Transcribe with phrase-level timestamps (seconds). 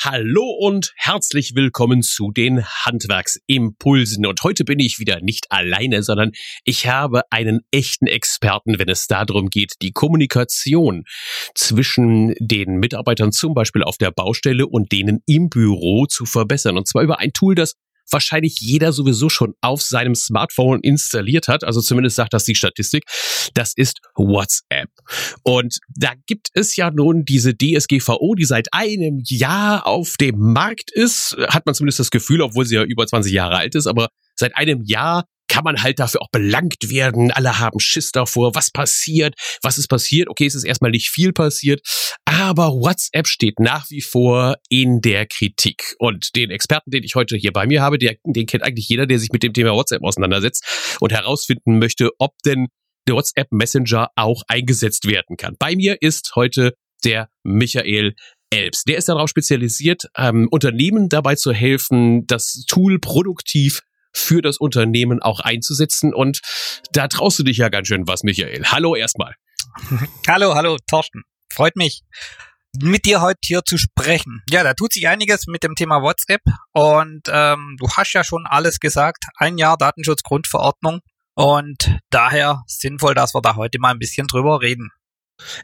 [0.00, 4.26] Hallo und herzlich willkommen zu den Handwerksimpulsen.
[4.26, 6.30] Und heute bin ich wieder nicht alleine, sondern
[6.62, 11.02] ich habe einen echten Experten, wenn es darum geht, die Kommunikation
[11.56, 16.76] zwischen den Mitarbeitern zum Beispiel auf der Baustelle und denen im Büro zu verbessern.
[16.76, 17.74] Und zwar über ein Tool, das
[18.10, 21.64] wahrscheinlich jeder sowieso schon auf seinem Smartphone installiert hat.
[21.64, 23.04] Also zumindest sagt das die Statistik.
[23.54, 24.90] Das ist WhatsApp.
[25.42, 30.90] Und da gibt es ja nun diese DSGVO, die seit einem Jahr auf dem Markt
[30.92, 31.36] ist.
[31.48, 33.86] Hat man zumindest das Gefühl, obwohl sie ja über 20 Jahre alt ist.
[33.86, 37.30] Aber seit einem Jahr kann man halt dafür auch belangt werden.
[37.30, 38.54] Alle haben Schiss davor.
[38.54, 39.34] Was passiert?
[39.62, 40.28] Was ist passiert?
[40.28, 41.80] Okay, es ist erstmal nicht viel passiert,
[42.24, 45.94] aber WhatsApp steht nach wie vor in der Kritik.
[45.98, 49.06] Und den Experten, den ich heute hier bei mir habe, der, den kennt eigentlich jeder,
[49.06, 52.68] der sich mit dem Thema WhatsApp auseinandersetzt und herausfinden möchte, ob denn
[53.08, 55.56] der WhatsApp Messenger auch eingesetzt werden kann.
[55.58, 58.14] Bei mir ist heute der Michael
[58.50, 58.84] Elbs.
[58.84, 63.82] Der ist darauf spezialisiert, ähm, Unternehmen dabei zu helfen, das Tool produktiv
[64.12, 66.14] für das Unternehmen auch einzusetzen.
[66.14, 66.40] Und
[66.92, 68.64] da traust du dich ja ganz schön was, Michael.
[68.66, 69.34] Hallo erstmal.
[70.28, 71.22] hallo, hallo, Thorsten.
[71.52, 72.02] Freut mich,
[72.82, 74.42] mit dir heute hier zu sprechen.
[74.50, 76.42] Ja, da tut sich einiges mit dem Thema WhatsApp
[76.72, 79.24] und ähm, du hast ja schon alles gesagt.
[79.36, 81.00] Ein Jahr Datenschutzgrundverordnung
[81.34, 84.90] und daher sinnvoll, dass wir da heute mal ein bisschen drüber reden.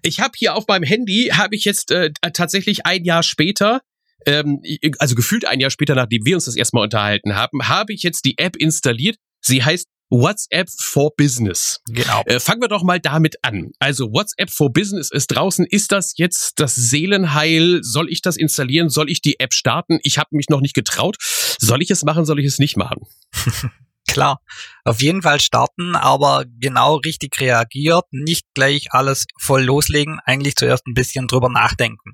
[0.03, 3.81] Ich habe hier auf meinem Handy, habe ich jetzt äh, tatsächlich ein Jahr später
[4.27, 4.61] ähm,
[4.99, 8.25] also gefühlt ein Jahr später, nachdem wir uns das erstmal unterhalten haben, habe ich jetzt
[8.25, 9.17] die App installiert.
[9.41, 11.81] Sie heißt WhatsApp for Business.
[11.89, 12.23] Genau.
[12.27, 13.73] Äh, fangen wir doch mal damit an.
[13.79, 15.67] Also WhatsApp for Business ist draußen.
[15.67, 17.81] Ist das jetzt das Seelenheil?
[17.83, 18.89] Soll ich das installieren?
[18.89, 19.99] Soll ich die App starten?
[20.03, 21.17] Ich habe mich noch nicht getraut.
[21.59, 22.25] Soll ich es machen?
[22.25, 23.03] Soll ich es nicht machen?
[24.07, 24.41] Klar,
[24.85, 30.87] auf jeden Fall starten, aber genau richtig reagiert, nicht gleich alles voll loslegen, eigentlich zuerst
[30.87, 32.13] ein bisschen drüber nachdenken.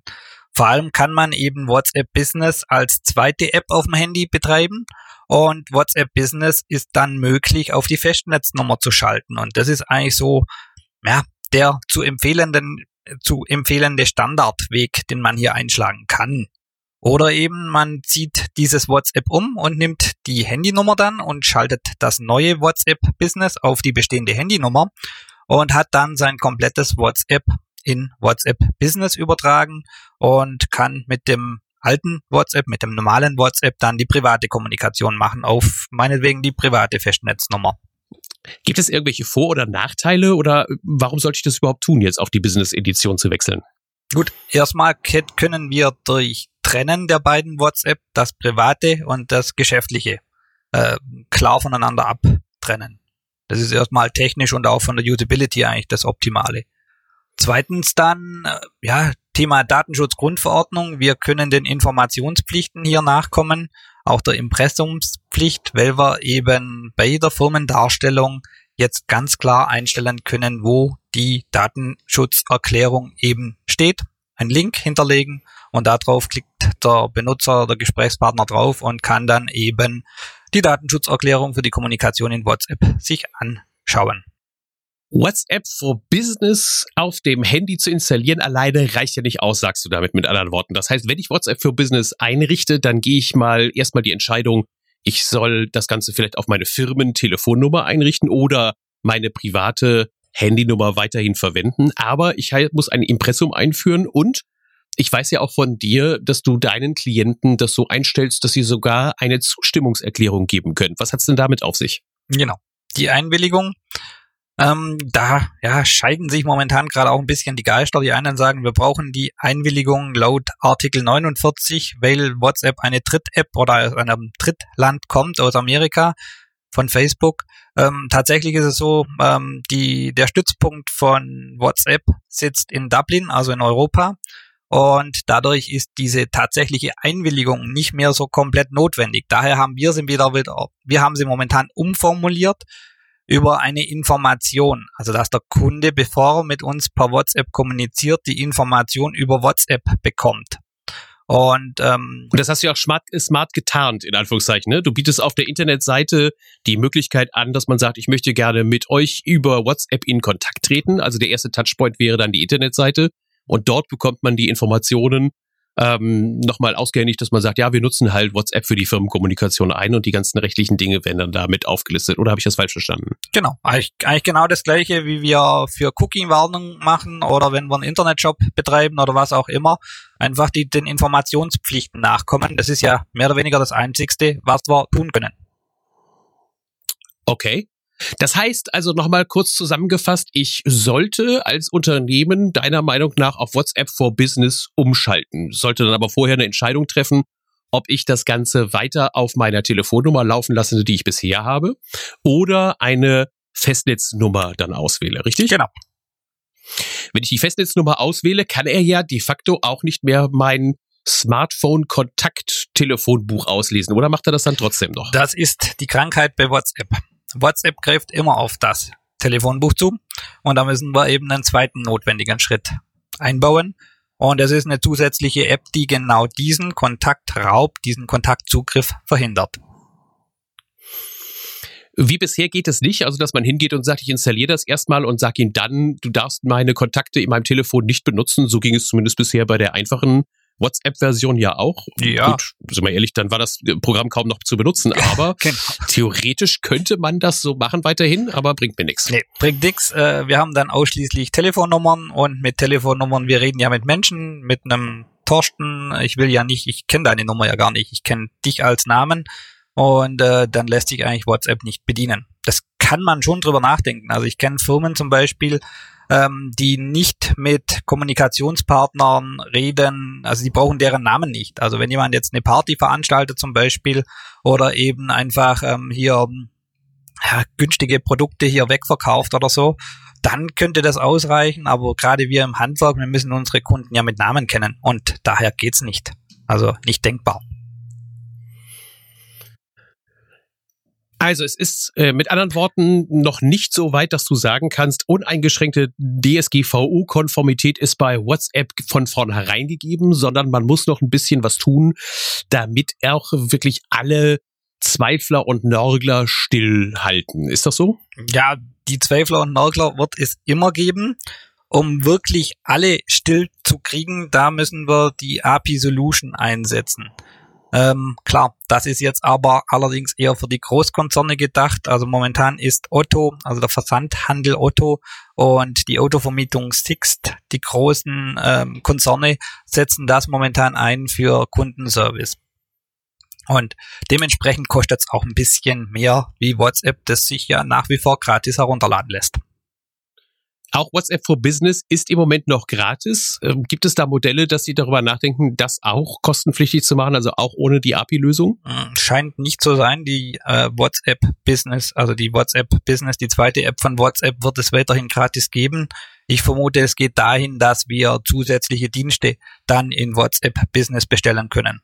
[0.55, 4.85] Vor allem kann man eben WhatsApp Business als zweite App auf dem Handy betreiben
[5.29, 9.39] und WhatsApp Business ist dann möglich, auf die Festnetznummer zu schalten.
[9.39, 10.45] Und das ist eigentlich so,
[11.05, 11.23] ja,
[11.53, 12.85] der zu empfehlenden,
[13.23, 16.47] zu empfehlende Standardweg, den man hier einschlagen kann.
[17.01, 22.19] Oder eben man zieht dieses WhatsApp um und nimmt die Handynummer dann und schaltet das
[22.19, 24.89] neue WhatsApp Business auf die bestehende Handynummer
[25.47, 27.45] und hat dann sein komplettes WhatsApp
[27.85, 29.83] in WhatsApp Business übertragen
[30.19, 35.45] und kann mit dem alten WhatsApp, mit dem normalen WhatsApp dann die private Kommunikation machen
[35.45, 37.79] auf meinetwegen die private Festnetznummer.
[38.65, 42.31] Gibt es irgendwelche Vor- oder Nachteile oder warum sollte ich das überhaupt tun, jetzt auf
[42.31, 43.63] die Business-Edition zu wechseln?
[44.13, 50.19] Gut, erstmal können wir durch Trennen der beiden WhatsApp das private und das geschäftliche
[50.73, 50.97] äh,
[51.31, 53.01] klar voneinander abtrennen.
[53.49, 56.65] Das ist erstmal technisch und auch von der Usability eigentlich das Optimale.
[57.37, 60.99] Zweitens dann, äh, ja, Thema Datenschutzgrundverordnung.
[60.99, 63.69] Wir können den Informationspflichten hier nachkommen,
[64.05, 68.43] auch der Impressumspflicht, weil wir eben bei der Firmendarstellung
[68.77, 74.03] jetzt ganz klar einstellen können, wo die Datenschutzerklärung eben steht.
[74.37, 76.49] Ein Link hinterlegen und darauf klickt
[76.83, 80.03] der Benutzer, der Gesprächspartner drauf und kann dann eben
[80.55, 84.25] die Datenschutzerklärung für die Kommunikation in WhatsApp sich anschauen.
[85.11, 89.89] WhatsApp for Business auf dem Handy zu installieren alleine reicht ja nicht aus, sagst du
[89.89, 90.75] damit mit anderen Worten.
[90.75, 94.67] Das heißt, wenn ich WhatsApp for Business einrichte, dann gehe ich mal erstmal die Entscheidung,
[95.03, 101.91] ich soll das Ganze vielleicht auf meine Firmentelefonnummer einrichten oder meine private Handynummer weiterhin verwenden.
[101.97, 104.43] Aber ich muss ein Impressum einführen und
[104.97, 108.63] ich weiß ja auch von dir, dass du deinen Klienten das so einstellst, dass sie
[108.63, 110.95] sogar eine Zustimmungserklärung geben können.
[110.99, 112.03] Was hat's denn damit auf sich?
[112.29, 112.57] Genau.
[112.97, 113.73] Die Einwilligung
[114.61, 118.01] ähm, da ja, scheiden sich momentan gerade auch ein bisschen die Geister.
[118.01, 123.87] Die einen sagen, wir brauchen die Einwilligung laut Artikel 49, weil WhatsApp eine Dritt-App oder
[123.87, 126.13] aus einem Drittland kommt, aus Amerika,
[126.73, 127.45] von Facebook.
[127.75, 133.53] Ähm, tatsächlich ist es so, ähm, die, der Stützpunkt von WhatsApp sitzt in Dublin, also
[133.53, 134.17] in Europa.
[134.69, 139.25] Und dadurch ist diese tatsächliche Einwilligung nicht mehr so komplett notwendig.
[139.29, 142.63] Daher haben wir sie wieder, wieder wir haben sie momentan umformuliert
[143.31, 144.87] über eine Information.
[144.97, 149.83] Also dass der Kunde, bevor er mit uns per WhatsApp kommuniziert, die Information über WhatsApp
[150.03, 150.59] bekommt.
[151.27, 154.69] Und, ähm, und das hast du ja auch smart, smart getarnt, in Anführungszeichen.
[154.69, 154.83] Ne?
[154.83, 156.33] Du bietest auf der Internetseite
[156.67, 160.65] die Möglichkeit an, dass man sagt, ich möchte gerne mit euch über WhatsApp in Kontakt
[160.65, 160.99] treten.
[160.99, 163.11] Also der erste Touchpoint wäre dann die Internetseite.
[163.47, 165.31] Und dort bekommt man die Informationen,
[165.81, 169.95] ähm, nochmal ausgehändigt, dass man sagt, ja, wir nutzen halt WhatsApp für die Firmenkommunikation ein
[169.95, 172.19] und die ganzen rechtlichen Dinge werden dann damit aufgelistet.
[172.19, 173.17] Oder habe ich das falsch verstanden?
[173.33, 177.85] Genau, eigentlich, eigentlich genau das gleiche, wie wir für Cookie-Warnung machen oder wenn wir einen
[177.85, 179.79] Internetshop betreiben oder was auch immer.
[180.19, 182.59] Einfach die den Informationspflichten nachkommen.
[182.59, 185.33] Das ist ja mehr oder weniger das Einzigste, was wir tun können.
[187.25, 187.70] Okay.
[188.19, 193.91] Das heißt also nochmal kurz zusammengefasst, ich sollte als Unternehmen deiner Meinung nach auf WhatsApp
[193.91, 197.23] for Business umschalten, sollte dann aber vorher eine Entscheidung treffen,
[197.71, 201.77] ob ich das Ganze weiter auf meiner Telefonnummer laufen lasse, die ich bisher habe,
[202.25, 205.51] oder eine Festnetznummer dann auswähle, richtig?
[205.51, 205.67] Genau.
[207.13, 210.75] Wenn ich die Festnetznummer auswähle, kann er ja de facto auch nicht mehr mein
[211.09, 215.11] Smartphone-Kontakt-Telefonbuch auslesen, oder macht er das dann trotzdem noch?
[215.13, 216.89] Das ist die Krankheit bei WhatsApp.
[217.35, 219.97] WhatsApp greift immer auf das Telefonbuch zu
[220.43, 222.69] und da müssen wir eben einen zweiten notwendigen Schritt
[223.19, 223.75] einbauen.
[224.17, 229.57] Und das ist eine zusätzliche App, die genau diesen Kontaktraub, diesen Kontaktzugriff verhindert.
[231.97, 235.05] Wie bisher geht es nicht, also dass man hingeht und sagt, ich installiere das erstmal
[235.05, 238.47] und sage ihm dann, du darfst meine Kontakte in meinem Telefon nicht benutzen.
[238.47, 240.25] So ging es zumindest bisher bei der einfachen
[240.61, 241.87] WhatsApp-Version ja auch.
[242.01, 242.33] Ja.
[242.33, 245.57] Gut, sind wir ehrlich, dann war das Programm kaum noch zu benutzen, aber genau.
[245.89, 249.11] theoretisch könnte man das so machen weiterhin, aber bringt mir nichts.
[249.11, 249.91] Nee, bringt nichts.
[249.91, 254.61] Äh, wir haben dann ausschließlich Telefonnummern und mit Telefonnummern, wir reden ja mit Menschen, mit
[254.65, 258.29] einem Torsten, ich will ja nicht, ich kenne deine Nummer ja gar nicht, ich kenne
[258.45, 259.25] dich als Namen
[259.75, 262.27] und äh, dann lässt sich eigentlich WhatsApp nicht bedienen.
[262.45, 264.11] Das kann man schon drüber nachdenken.
[264.11, 265.61] Also ich kenne Firmen zum Beispiel,
[266.11, 271.63] ähm, die nicht mit Kommunikationspartnern reden, also die brauchen deren Namen nicht.
[271.63, 274.03] Also wenn jemand jetzt eine Party veranstaltet zum Beispiel
[274.43, 276.27] oder eben einfach ähm, hier
[277.25, 279.77] ja, günstige Produkte hier wegverkauft oder so,
[280.23, 284.19] dann könnte das ausreichen, aber gerade wir im Handwerk, wir müssen unsere Kunden ja mit
[284.19, 286.13] Namen kennen und daher geht's nicht.
[286.47, 287.41] Also nicht denkbar.
[291.21, 295.07] Also es ist äh, mit anderen Worten noch nicht so weit, dass du sagen kannst,
[295.07, 301.59] uneingeschränkte DSGVO-Konformität ist bei WhatsApp von vornherein gegeben, sondern man muss noch ein bisschen was
[301.59, 301.93] tun,
[302.49, 304.39] damit auch wirklich alle
[304.81, 307.51] Zweifler und Nörgler stillhalten.
[307.51, 307.99] Ist das so?
[308.33, 308.57] Ja,
[308.89, 311.17] die Zweifler und Nörgler wird es immer geben.
[311.69, 317.11] Um wirklich alle still zu kriegen, da müssen wir die API Solution einsetzen.
[317.73, 321.89] Ähm, klar, das ist jetzt aber allerdings eher für die Großkonzerne gedacht.
[321.89, 325.01] Also momentan ist Otto, also der Versandhandel Otto
[325.35, 329.37] und die Autovermietung Sixt, die großen ähm, Konzerne,
[329.67, 332.37] setzen das momentan ein für Kundenservice.
[333.47, 333.75] Und
[334.11, 338.19] dementsprechend kostet es auch ein bisschen mehr wie WhatsApp, das sich ja nach wie vor
[338.21, 339.39] gratis herunterladen lässt.
[340.73, 343.39] Auch WhatsApp for Business ist im Moment noch gratis.
[343.43, 347.33] Ähm, gibt es da Modelle, dass Sie darüber nachdenken, das auch kostenpflichtig zu machen, also
[347.37, 348.61] auch ohne die API-Lösung?
[348.65, 350.05] Hm, scheint nicht so sein.
[350.05, 354.73] Die äh, WhatsApp Business, also die WhatsApp Business, die zweite App von WhatsApp, wird es
[354.73, 355.89] weiterhin gratis geben.
[356.29, 359.37] Ich vermute, es geht dahin, dass wir zusätzliche Dienste
[359.67, 361.81] dann in WhatsApp Business bestellen können.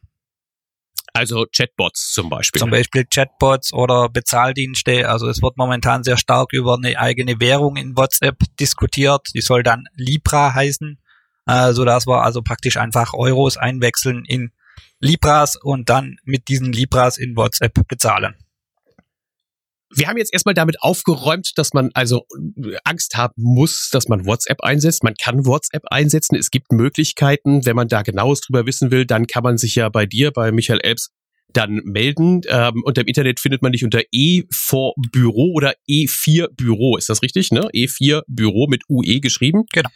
[1.17, 2.61] Also Chatbots zum Beispiel.
[2.61, 5.09] Zum Beispiel Chatbots oder Bezahldienste.
[5.09, 9.29] Also es wird momentan sehr stark über eine eigene Währung in WhatsApp diskutiert.
[9.35, 10.99] Die soll dann Libra heißen,
[11.47, 14.53] äh, so dass wir also praktisch einfach Euros einwechseln in
[15.01, 18.35] Libras und dann mit diesen Libras in WhatsApp bezahlen
[19.95, 22.27] wir haben jetzt erstmal damit aufgeräumt, dass man also
[22.85, 25.05] Angst haben muss, dass man WhatsApp einsetzt.
[25.05, 26.37] Man kann WhatsApp einsetzen.
[26.37, 27.65] Es gibt Möglichkeiten.
[27.65, 30.51] Wenn man da genaues drüber wissen will, dann kann man sich ja bei dir, bei
[30.51, 31.11] Michael Elbs,
[31.53, 32.43] dann melden.
[32.49, 36.97] Ähm, unter dem Internet findet man dich unter E4 Büro oder E4 Büro.
[36.97, 37.69] Ist das richtig, ne?
[37.73, 39.65] E4 Büro mit UE geschrieben.
[39.73, 39.89] Genau.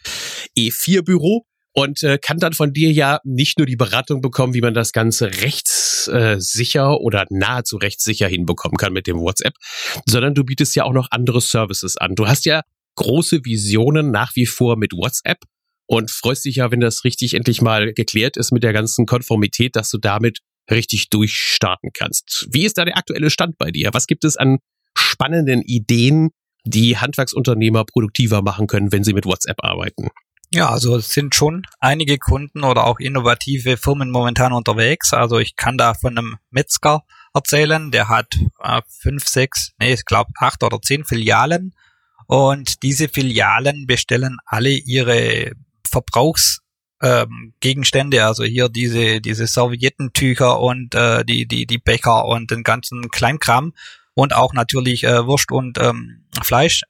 [0.57, 4.61] E4 Büro und äh, kann dann von dir ja nicht nur die Beratung bekommen, wie
[4.61, 5.31] man das Ganze
[6.07, 9.55] rechtssicher äh, oder nahezu rechtssicher hinbekommen kann mit dem WhatsApp,
[10.05, 12.15] sondern du bietest ja auch noch andere Services an.
[12.15, 12.61] Du hast ja
[12.95, 15.39] große Visionen nach wie vor mit WhatsApp
[15.87, 19.75] und freust dich ja, wenn das richtig endlich mal geklärt ist mit der ganzen Konformität,
[19.75, 20.39] dass du damit
[20.69, 22.47] richtig durchstarten kannst.
[22.51, 23.89] Wie ist da der aktuelle Stand bei dir?
[23.93, 24.59] Was gibt es an
[24.97, 26.29] spannenden Ideen,
[26.63, 30.09] die Handwerksunternehmer produktiver machen können, wenn sie mit WhatsApp arbeiten?
[30.53, 35.13] Ja, also es sind schon einige Kunden oder auch innovative Firmen momentan unterwegs.
[35.13, 40.03] Also ich kann da von einem Metzger erzählen, der hat äh, fünf, sechs, nee, ich
[40.03, 41.73] glaube acht oder zehn Filialen.
[42.27, 45.53] Und diese Filialen bestellen alle ihre
[45.89, 52.63] Verbrauchsgegenstände, ähm, also hier diese, diese Serviettentücher und äh, die, die, die Bäcker und den
[52.63, 53.71] ganzen Kleinkram
[54.15, 56.81] und auch natürlich äh, Wurst und ähm, Fleisch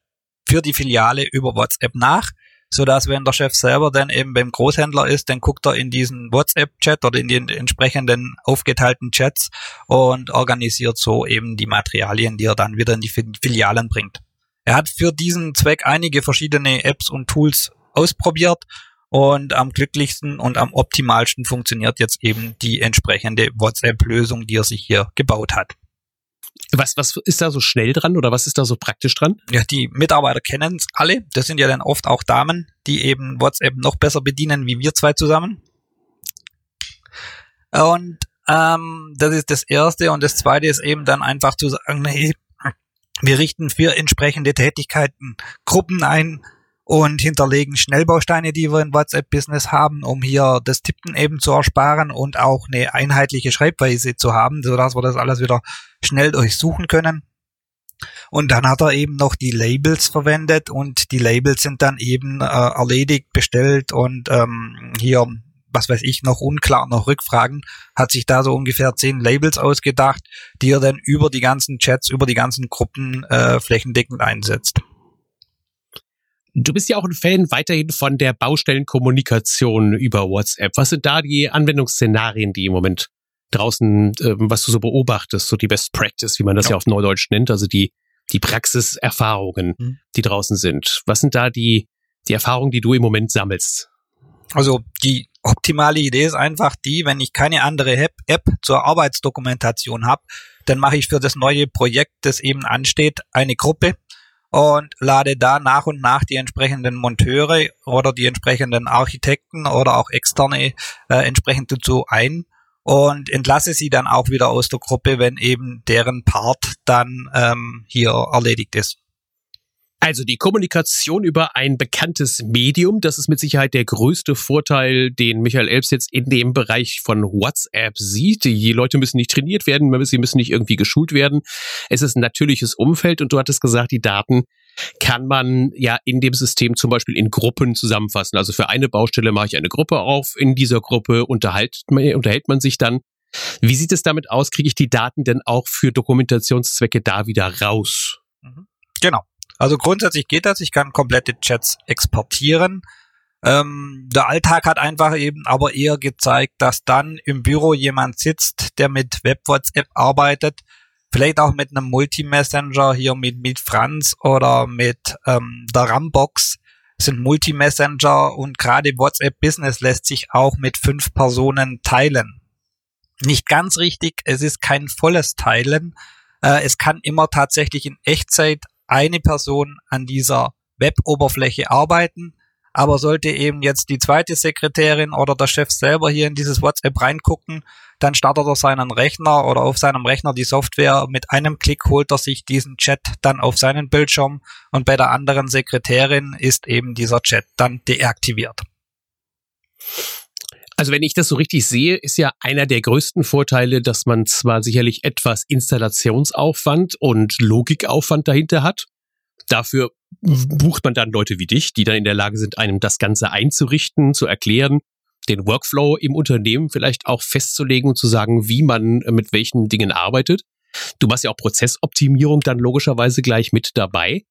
[0.50, 2.32] für die Filiale über WhatsApp nach
[2.74, 5.90] so dass wenn der Chef selber dann eben beim Großhändler ist, dann guckt er in
[5.90, 9.50] diesen WhatsApp-Chat oder in den entsprechenden aufgeteilten Chats
[9.88, 14.20] und organisiert so eben die Materialien, die er dann wieder in die Filialen bringt.
[14.64, 18.64] Er hat für diesen Zweck einige verschiedene Apps und Tools ausprobiert
[19.10, 24.86] und am glücklichsten und am optimalsten funktioniert jetzt eben die entsprechende WhatsApp-Lösung, die er sich
[24.86, 25.74] hier gebaut hat.
[26.74, 29.42] Was, was ist da so schnell dran oder was ist da so praktisch dran?
[29.50, 31.26] Ja, die Mitarbeiter kennen es alle.
[31.34, 34.94] Das sind ja dann oft auch Damen, die eben WhatsApp noch besser bedienen wie wir
[34.94, 35.62] zwei zusammen.
[37.72, 40.12] Und ähm, das ist das Erste.
[40.12, 42.34] Und das Zweite ist eben dann einfach zu sagen, hey,
[43.22, 46.42] wir richten für entsprechende Tätigkeiten Gruppen ein,
[46.84, 52.12] und hinterlegen Schnellbausteine, die wir in WhatsApp-Business haben, um hier das Tippen eben zu ersparen
[52.12, 55.62] und auch eine einheitliche Schreibweise zu haben, sodass wir das alles wieder
[56.04, 57.24] schnell durchsuchen können.
[58.32, 62.42] Und dann hat er eben noch die Labels verwendet und die Labels sind dann eben
[62.42, 65.28] äh, erledigt, bestellt und ähm, hier,
[65.68, 67.62] was weiß ich, noch unklar, noch Rückfragen,
[67.96, 70.22] hat sich da so ungefähr zehn Labels ausgedacht,
[70.62, 74.82] die er dann über die ganzen Chats, über die ganzen Gruppen äh, flächendeckend einsetzt.
[76.54, 80.74] Du bist ja auch ein Fan weiterhin von der Baustellenkommunikation über WhatsApp.
[80.76, 83.08] Was sind da die Anwendungsszenarien, die im Moment
[83.52, 86.78] draußen, äh, was du so beobachtest, so die Best Practice, wie man das ja, ja
[86.78, 87.94] auf Neudeutsch nennt, also die,
[88.32, 90.00] die Praxiserfahrungen, mhm.
[90.16, 91.02] die draußen sind.
[91.06, 91.88] Was sind da die,
[92.28, 93.90] die Erfahrungen, die du im Moment sammelst?
[94.54, 100.06] Also die optimale Idee ist einfach die, wenn ich keine andere App, App zur Arbeitsdokumentation
[100.06, 100.22] habe,
[100.66, 103.96] dann mache ich für das neue Projekt, das eben ansteht, eine Gruppe
[104.52, 110.10] und lade da nach und nach die entsprechenden Monteure oder die entsprechenden Architekten oder auch
[110.10, 110.74] externe
[111.10, 112.46] äh, entsprechend dazu ein
[112.84, 117.86] und entlasse sie dann auch wieder aus der Gruppe, wenn eben deren Part dann ähm,
[117.88, 118.98] hier erledigt ist.
[120.04, 125.42] Also die Kommunikation über ein bekanntes Medium, das ist mit Sicherheit der größte Vorteil, den
[125.42, 128.44] Michael Elbs jetzt in dem Bereich von WhatsApp sieht.
[128.46, 131.42] Die Leute müssen nicht trainiert werden, sie müssen nicht irgendwie geschult werden.
[131.92, 134.46] Es ist ein natürliches Umfeld und du hattest gesagt, die Daten
[135.00, 138.38] kann man ja in dem System zum Beispiel in Gruppen zusammenfassen.
[138.38, 142.48] Also für eine Baustelle mache ich eine Gruppe auf, in dieser Gruppe unterhält man, unterhält
[142.48, 143.02] man sich dann.
[143.62, 144.50] Wie sieht es damit aus?
[144.50, 148.18] Kriege ich die Daten denn auch für Dokumentationszwecke da wieder raus?
[148.42, 148.66] Mhm.
[149.00, 149.22] Genau.
[149.62, 150.60] Also grundsätzlich geht das.
[150.60, 152.82] Ich kann komplette Chats exportieren.
[153.46, 158.80] Ähm, der Alltag hat einfach eben aber eher gezeigt, dass dann im Büro jemand sitzt,
[158.80, 160.62] der mit Web-WhatsApp arbeitet,
[161.14, 166.56] vielleicht auch mit einem Multi-Messenger hier mit, mit Franz oder mit ähm, der Rambox
[166.98, 172.42] sind Multi-Messenger und gerade WhatsApp Business lässt sich auch mit fünf Personen teilen.
[173.24, 175.94] Nicht ganz richtig, es ist kein volles Teilen.
[176.42, 182.36] Äh, es kann immer tatsächlich in Echtzeit eine Person an dieser Web-Oberfläche arbeiten.
[182.74, 187.02] Aber sollte eben jetzt die zweite Sekretärin oder der Chef selber hier in dieses WhatsApp
[187.02, 187.66] reingucken,
[188.00, 191.06] dann startet er seinen Rechner oder auf seinem Rechner die Software.
[191.10, 195.12] Mit einem Klick holt er sich diesen Chat dann auf seinen Bildschirm und bei der
[195.12, 198.62] anderen Sekretärin ist eben dieser Chat dann deaktiviert.
[200.82, 204.26] Also wenn ich das so richtig sehe, ist ja einer der größten Vorteile, dass man
[204.26, 208.86] zwar sicherlich etwas Installationsaufwand und Logikaufwand dahinter hat.
[209.48, 212.98] Dafür bucht man dann Leute wie dich, die dann in der Lage sind, einem das
[212.98, 214.80] Ganze einzurichten, zu erklären,
[215.30, 219.92] den Workflow im Unternehmen vielleicht auch festzulegen und zu sagen, wie man mit welchen Dingen
[219.92, 220.42] arbeitet.
[220.98, 224.24] Du machst ja auch Prozessoptimierung dann logischerweise gleich mit dabei.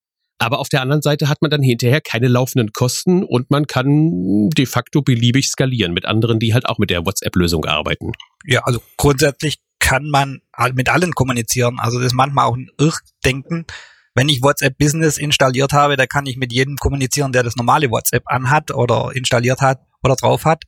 [0.42, 4.48] Aber auf der anderen Seite hat man dann hinterher keine laufenden Kosten und man kann
[4.48, 8.12] de facto beliebig skalieren mit anderen, die halt auch mit der WhatsApp-Lösung arbeiten.
[8.46, 10.40] Ja, also grundsätzlich kann man
[10.72, 11.78] mit allen kommunizieren.
[11.78, 13.66] Also das ist manchmal auch ein Irrdenken.
[14.14, 17.90] Wenn ich WhatsApp Business installiert habe, da kann ich mit jedem kommunizieren, der das normale
[17.90, 20.64] WhatsApp anhat oder installiert hat oder drauf hat.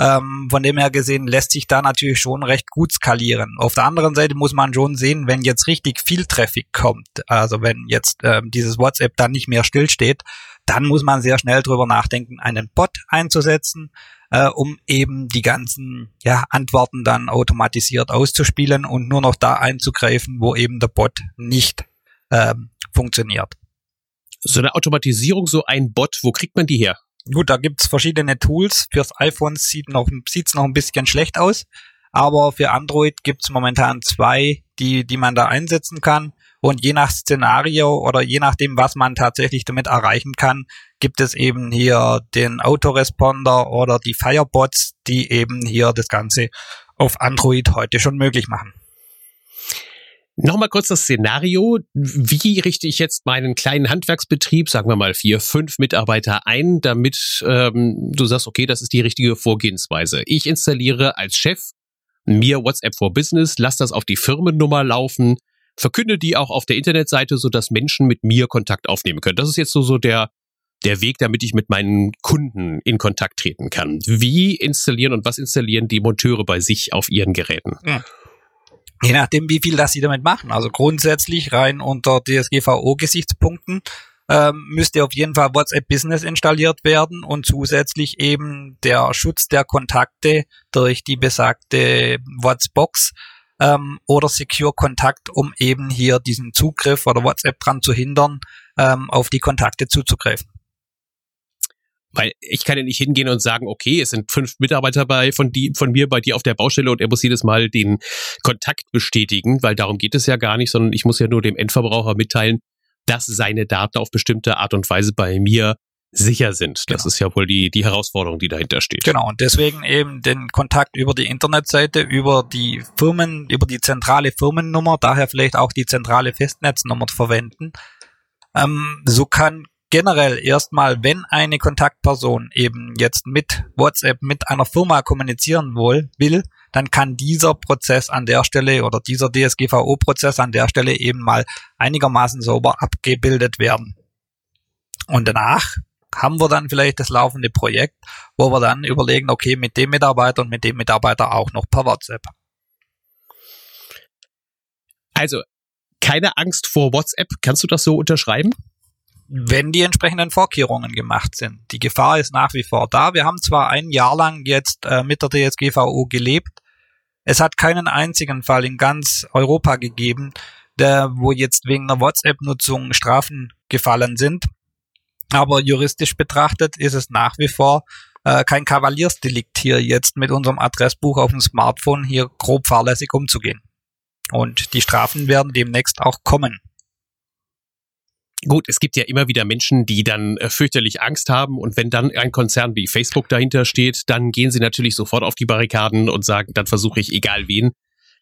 [0.00, 3.56] Ähm, von dem her gesehen lässt sich da natürlich schon recht gut skalieren.
[3.58, 7.62] Auf der anderen Seite muss man schon sehen, wenn jetzt richtig viel Traffic kommt, also
[7.62, 10.22] wenn jetzt ähm, dieses WhatsApp dann nicht mehr stillsteht,
[10.66, 13.90] dann muss man sehr schnell drüber nachdenken, einen Bot einzusetzen,
[14.30, 20.36] äh, um eben die ganzen ja, Antworten dann automatisiert auszuspielen und nur noch da einzugreifen,
[20.40, 21.84] wo eben der Bot nicht
[22.30, 23.54] ähm, funktioniert.
[24.40, 26.98] So eine Automatisierung, so ein Bot, wo kriegt man die her?
[27.32, 28.86] Gut, da gibt's verschiedene Tools.
[28.90, 31.64] Fürs iPhone sieht noch, sieht's noch ein bisschen schlecht aus.
[32.12, 36.32] Aber für Android gibt's momentan zwei, die, die man da einsetzen kann.
[36.60, 40.64] Und je nach Szenario oder je nachdem, was man tatsächlich damit erreichen kann,
[40.98, 46.48] gibt es eben hier den Autoresponder oder die Firebots, die eben hier das Ganze
[46.96, 48.72] auf Android heute schon möglich machen.
[50.40, 51.80] Nochmal kurz das Szenario.
[51.94, 57.42] Wie richte ich jetzt meinen kleinen Handwerksbetrieb, sagen wir mal vier, fünf Mitarbeiter ein, damit
[57.44, 60.22] ähm, du sagst, okay, das ist die richtige Vorgehensweise.
[60.26, 61.70] Ich installiere als Chef
[62.24, 65.38] mir WhatsApp for Business, lass das auf die Firmennummer laufen,
[65.76, 69.36] verkünde die auch auf der Internetseite, sodass Menschen mit mir Kontakt aufnehmen können.
[69.36, 70.30] Das ist jetzt so, so der,
[70.84, 73.98] der Weg, damit ich mit meinen Kunden in Kontakt treten kann.
[74.06, 77.72] Wie installieren und was installieren die Monteure bei sich auf ihren Geräten?
[77.84, 78.04] Ja.
[79.02, 80.50] Je nachdem, wie viel das sie damit machen.
[80.50, 83.82] Also grundsätzlich rein unter DSGVO-Gesichtspunkten
[84.30, 89.64] ähm, müsste auf jeden Fall WhatsApp Business installiert werden und zusätzlich eben der Schutz der
[89.64, 93.12] Kontakte durch die besagte WhatsApp-Box
[93.60, 98.40] ähm, oder Secure Kontakt, um eben hier diesen Zugriff oder WhatsApp dran zu hindern,
[98.78, 100.48] ähm, auf die Kontakte zuzugreifen.
[102.12, 105.52] Weil ich kann ja nicht hingehen und sagen, okay, es sind fünf Mitarbeiter bei von,
[105.52, 107.98] die, von mir bei dir auf der Baustelle und er muss jedes Mal den
[108.42, 111.56] Kontakt bestätigen, weil darum geht es ja gar nicht, sondern ich muss ja nur dem
[111.56, 112.60] Endverbraucher mitteilen,
[113.06, 115.76] dass seine Daten auf bestimmte Art und Weise bei mir
[116.10, 116.84] sicher sind.
[116.88, 117.06] Das genau.
[117.06, 119.04] ist ja wohl die, die Herausforderung, die dahinter steht.
[119.04, 124.32] Genau, und deswegen eben den Kontakt über die Internetseite, über die Firmen, über die zentrale
[124.32, 127.72] Firmennummer, daher vielleicht auch die zentrale Festnetznummer verwenden.
[128.54, 135.02] Ähm, so kann generell erstmal, wenn eine Kontaktperson eben jetzt mit WhatsApp mit einer Firma
[135.02, 136.42] kommunizieren will, will,
[136.72, 141.44] dann kann dieser Prozess an der Stelle oder dieser DSGVO-Prozess an der Stelle eben mal
[141.78, 143.96] einigermaßen sauber abgebildet werden.
[145.06, 145.76] Und danach
[146.14, 147.96] haben wir dann vielleicht das laufende Projekt,
[148.36, 151.84] wo wir dann überlegen, okay, mit dem Mitarbeiter und mit dem Mitarbeiter auch noch per
[151.84, 152.22] WhatsApp.
[155.14, 155.42] Also,
[156.00, 157.28] keine Angst vor WhatsApp.
[157.40, 158.52] Kannst du das so unterschreiben?
[159.28, 161.60] Wenn die entsprechenden Vorkehrungen gemacht sind.
[161.70, 163.12] Die Gefahr ist nach wie vor da.
[163.12, 166.60] Wir haben zwar ein Jahr lang jetzt äh, mit der DSGVO gelebt.
[167.24, 170.32] Es hat keinen einzigen Fall in ganz Europa gegeben,
[170.78, 174.46] der, wo jetzt wegen einer WhatsApp-Nutzung Strafen gefallen sind.
[175.30, 177.84] Aber juristisch betrachtet ist es nach wie vor
[178.24, 183.60] äh, kein Kavaliersdelikt hier jetzt mit unserem Adressbuch auf dem Smartphone hier grob fahrlässig umzugehen.
[184.32, 186.60] Und die Strafen werden demnächst auch kommen.
[188.46, 191.90] Gut, es gibt ja immer wieder Menschen, die dann äh, fürchterlich Angst haben und wenn
[191.90, 196.08] dann ein Konzern wie Facebook dahinter steht, dann gehen sie natürlich sofort auf die Barrikaden
[196.08, 197.72] und sagen, dann versuche ich egal wen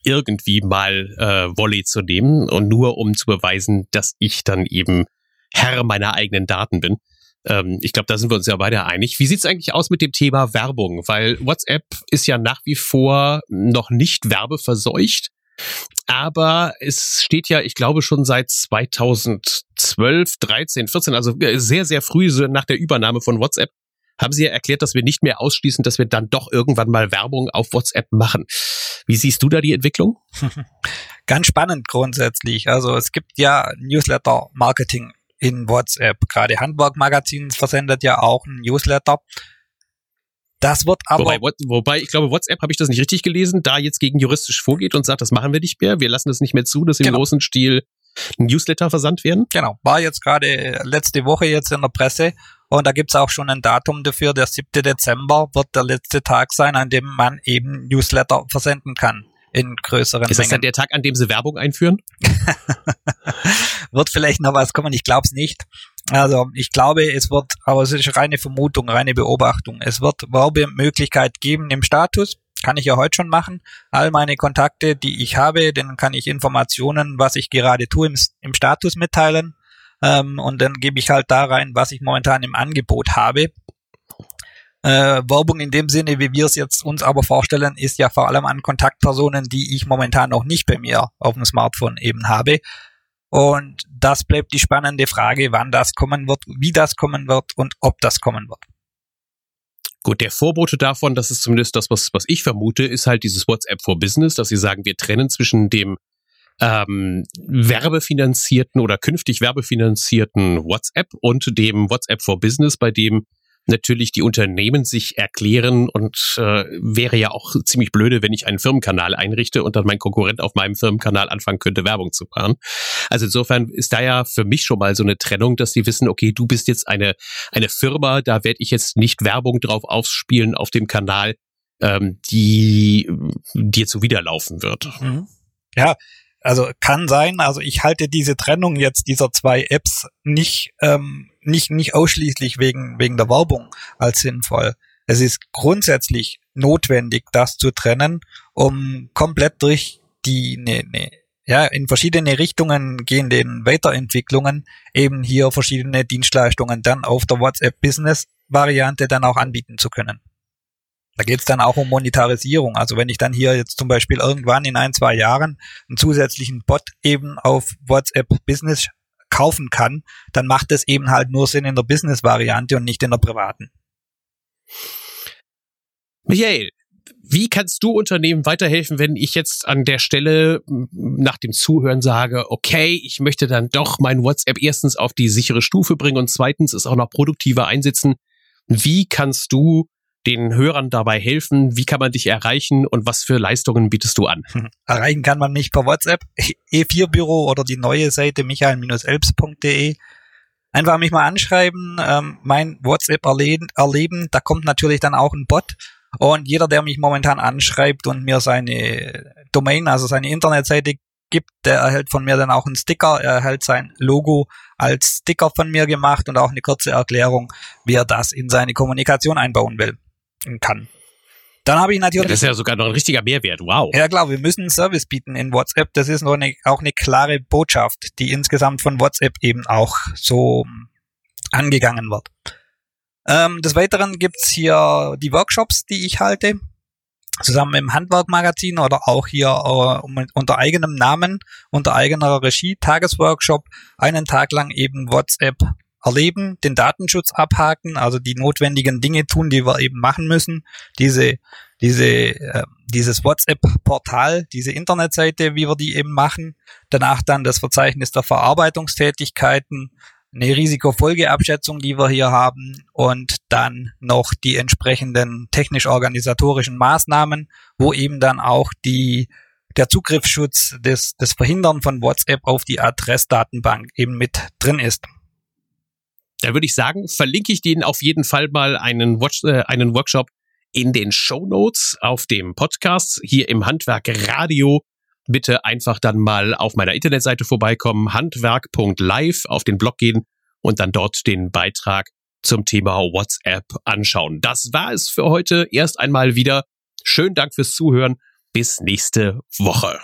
[0.06, 5.04] irgendwie mal äh, Volley zu nehmen und nur um zu beweisen, dass ich dann eben
[5.52, 6.96] Herr meiner eigenen Daten bin.
[7.44, 9.18] Ähm, ich glaube, da sind wir uns ja beide einig.
[9.18, 11.02] Wie sieht's eigentlich aus mit dem Thema Werbung?
[11.06, 15.30] Weil WhatsApp ist ja nach wie vor noch nicht werbeverseucht.
[16.06, 22.02] Aber es steht ja, ich glaube, schon seit 2012, 13, 14, also äh, sehr, sehr
[22.02, 23.70] früh so nach der Übernahme von WhatsApp,
[24.20, 27.12] haben sie ja erklärt, dass wir nicht mehr ausschließen, dass wir dann doch irgendwann mal
[27.12, 28.46] Werbung auf WhatsApp machen.
[29.06, 30.16] Wie siehst du da die Entwicklung?
[31.26, 32.68] Ganz spannend grundsätzlich.
[32.68, 36.16] Also es gibt ja Newsletter-Marketing in WhatsApp.
[36.28, 39.18] Gerade Handwerk Magazin versendet ja auch ein Newsletter.
[40.60, 41.24] Das wird aber.
[41.24, 44.62] Wobei, wobei ich glaube, WhatsApp habe ich das nicht richtig gelesen, da jetzt gegen juristisch
[44.62, 46.00] vorgeht und sagt, das machen wir nicht mehr.
[46.00, 47.18] Wir lassen es nicht mehr zu, dass im genau.
[47.18, 47.82] großen Stil
[48.38, 49.46] Newsletter versandt werden.
[49.52, 49.78] Genau.
[49.82, 52.32] War jetzt gerade letzte Woche jetzt in der Presse
[52.68, 54.32] und da gibt's auch schon ein Datum dafür.
[54.32, 54.66] Der 7.
[54.74, 60.28] Dezember wird der letzte Tag sein, an dem man eben Newsletter versenden kann in größeren
[60.28, 61.98] Ist das dann der Tag, an dem sie Werbung einführen?
[63.92, 65.62] wird vielleicht noch was kommen, ich glaube es nicht.
[66.10, 69.78] Also ich glaube, es wird, aber es ist reine Vermutung, reine Beobachtung.
[69.80, 72.36] Es wird Werbemöglichkeit geben im Status.
[72.62, 73.60] Kann ich ja heute schon machen.
[73.90, 78.14] All meine Kontakte, die ich habe, denen kann ich Informationen, was ich gerade tue, im,
[78.40, 79.54] im Status mitteilen.
[80.02, 83.48] Ähm, und dann gebe ich halt da rein, was ich momentan im Angebot habe.
[84.82, 88.28] Äh, Werbung in dem Sinne, wie wir es jetzt uns aber vorstellen, ist ja vor
[88.28, 92.58] allem an Kontaktpersonen, die ich momentan noch nicht bei mir auf dem Smartphone eben habe.
[93.36, 97.74] Und das bleibt die spannende Frage, wann das kommen wird, wie das kommen wird und
[97.82, 98.60] ob das kommen wird.
[100.02, 103.46] Gut, der Vorbote davon, das ist zumindest das, was, was ich vermute, ist halt dieses
[103.46, 105.98] WhatsApp for Business, dass sie sagen, wir trennen zwischen dem
[106.62, 113.26] ähm, werbefinanzierten oder künftig werbefinanzierten WhatsApp und dem WhatsApp for Business, bei dem
[113.66, 118.58] natürlich die Unternehmen sich erklären und äh, wäre ja auch ziemlich blöde, wenn ich einen
[118.58, 122.54] Firmenkanal einrichte und dann mein Konkurrent auf meinem Firmenkanal anfangen könnte, Werbung zu fahren.
[123.10, 126.08] Also insofern ist da ja für mich schon mal so eine Trennung, dass die wissen,
[126.08, 127.14] okay, du bist jetzt eine,
[127.52, 131.34] eine Firma, da werde ich jetzt nicht Werbung drauf ausspielen auf dem Kanal,
[131.80, 133.08] ähm, die
[133.54, 134.88] dir zuwiderlaufen wird.
[135.00, 135.26] Mhm.
[135.76, 135.96] Ja,
[136.40, 141.70] also kann sein, also ich halte diese Trennung jetzt dieser zwei Apps nicht, ähm, nicht,
[141.70, 144.74] nicht ausschließlich wegen, wegen der Werbung als sinnvoll.
[145.06, 148.20] Es ist grundsätzlich notwendig, das zu trennen,
[148.54, 151.10] um komplett durch die, ne, ne,
[151.46, 158.26] ja, in verschiedene Richtungen gehenden Weiterentwicklungen eben hier verschiedene Dienstleistungen dann auf der WhatsApp Business
[158.48, 160.20] Variante dann auch anbieten zu können.
[161.16, 162.76] Da geht es dann auch um Monetarisierung.
[162.76, 166.62] Also wenn ich dann hier jetzt zum Beispiel irgendwann in ein, zwei Jahren einen zusätzlichen
[166.66, 168.88] Bot eben auf WhatsApp Business
[169.36, 173.10] kaufen kann, dann macht es eben halt nur Sinn in der Business-Variante und nicht in
[173.10, 173.70] der privaten.
[176.24, 176.70] Michael,
[177.22, 182.50] wie kannst du Unternehmen weiterhelfen, wenn ich jetzt an der Stelle nach dem Zuhören sage,
[182.50, 186.72] okay, ich möchte dann doch mein WhatsApp erstens auf die sichere Stufe bringen und zweitens
[186.72, 188.14] es auch noch produktiver einsetzen?
[188.68, 189.88] Wie kannst du
[190.26, 191.76] den Hörern dabei helfen?
[191.76, 194.42] Wie kann man dich erreichen und was für Leistungen bietest du an?
[194.86, 196.20] Erreichen kann man mich per WhatsApp,
[196.72, 199.94] E4-Büro oder die neue Seite michael-elbs.de.
[200.72, 204.28] Einfach mich mal anschreiben, ähm, mein WhatsApp erleben, erleben.
[204.30, 205.74] Da kommt natürlich dann auch ein Bot.
[206.18, 210.94] Und jeder, der mich momentan anschreibt und mir seine Domain, also seine Internetseite
[211.30, 215.50] gibt, der erhält von mir dann auch einen Sticker, er erhält sein Logo als Sticker
[215.54, 217.52] von mir gemacht und auch eine kurze Erklärung,
[217.84, 219.98] wie er das in seine Kommunikation einbauen will
[220.60, 220.88] kann.
[221.64, 222.24] Dann habe ich natürlich.
[222.24, 223.60] Ja, das ist ja sogar noch ein richtiger Mehrwert.
[223.60, 223.90] Wow.
[223.92, 225.92] Ja klar, wir müssen einen Service bieten in WhatsApp.
[225.94, 230.64] Das ist noch eine, auch eine klare Botschaft, die insgesamt von WhatsApp eben auch so
[231.50, 232.28] angegangen wird.
[233.28, 236.60] Ähm, des Weiteren gibt's hier die Workshops, die ich halte,
[237.42, 243.64] zusammen im Handwerkmagazin oder auch hier äh, unter eigenem Namen, unter eigener Regie, Tagesworkshop,
[243.98, 245.56] einen Tag lang eben WhatsApp
[246.06, 250.64] erleben, den Datenschutz abhaken, also die notwendigen Dinge tun, die wir eben machen müssen,
[250.98, 251.34] diese,
[251.80, 256.56] diese, äh, dieses WhatsApp-Portal, diese Internetseite, wie wir die eben machen,
[256.88, 259.90] danach dann das Verzeichnis der Verarbeitungstätigkeiten,
[260.34, 268.20] eine Risikofolgeabschätzung, die wir hier haben und dann noch die entsprechenden technisch-organisatorischen Maßnahmen, wo eben
[268.20, 269.28] dann auch die
[269.76, 275.04] der Zugriffsschutz des, des Verhindern von WhatsApp auf die Adressdatenbank eben mit drin ist.
[276.46, 279.96] Da würde ich sagen, verlinke ich denen auf jeden Fall mal einen, Watch, äh, einen
[279.96, 280.28] Workshop
[280.70, 284.82] in den Show Notes auf dem Podcast hier im Handwerk Radio.
[285.26, 290.24] Bitte einfach dann mal auf meiner Internetseite vorbeikommen, handwerk.live auf den Blog gehen
[290.60, 292.10] und dann dort den Beitrag
[292.44, 294.40] zum Thema WhatsApp anschauen.
[294.40, 296.62] Das war es für heute erst einmal wieder.
[297.02, 298.20] Schönen Dank fürs Zuhören.
[298.52, 299.98] Bis nächste Woche.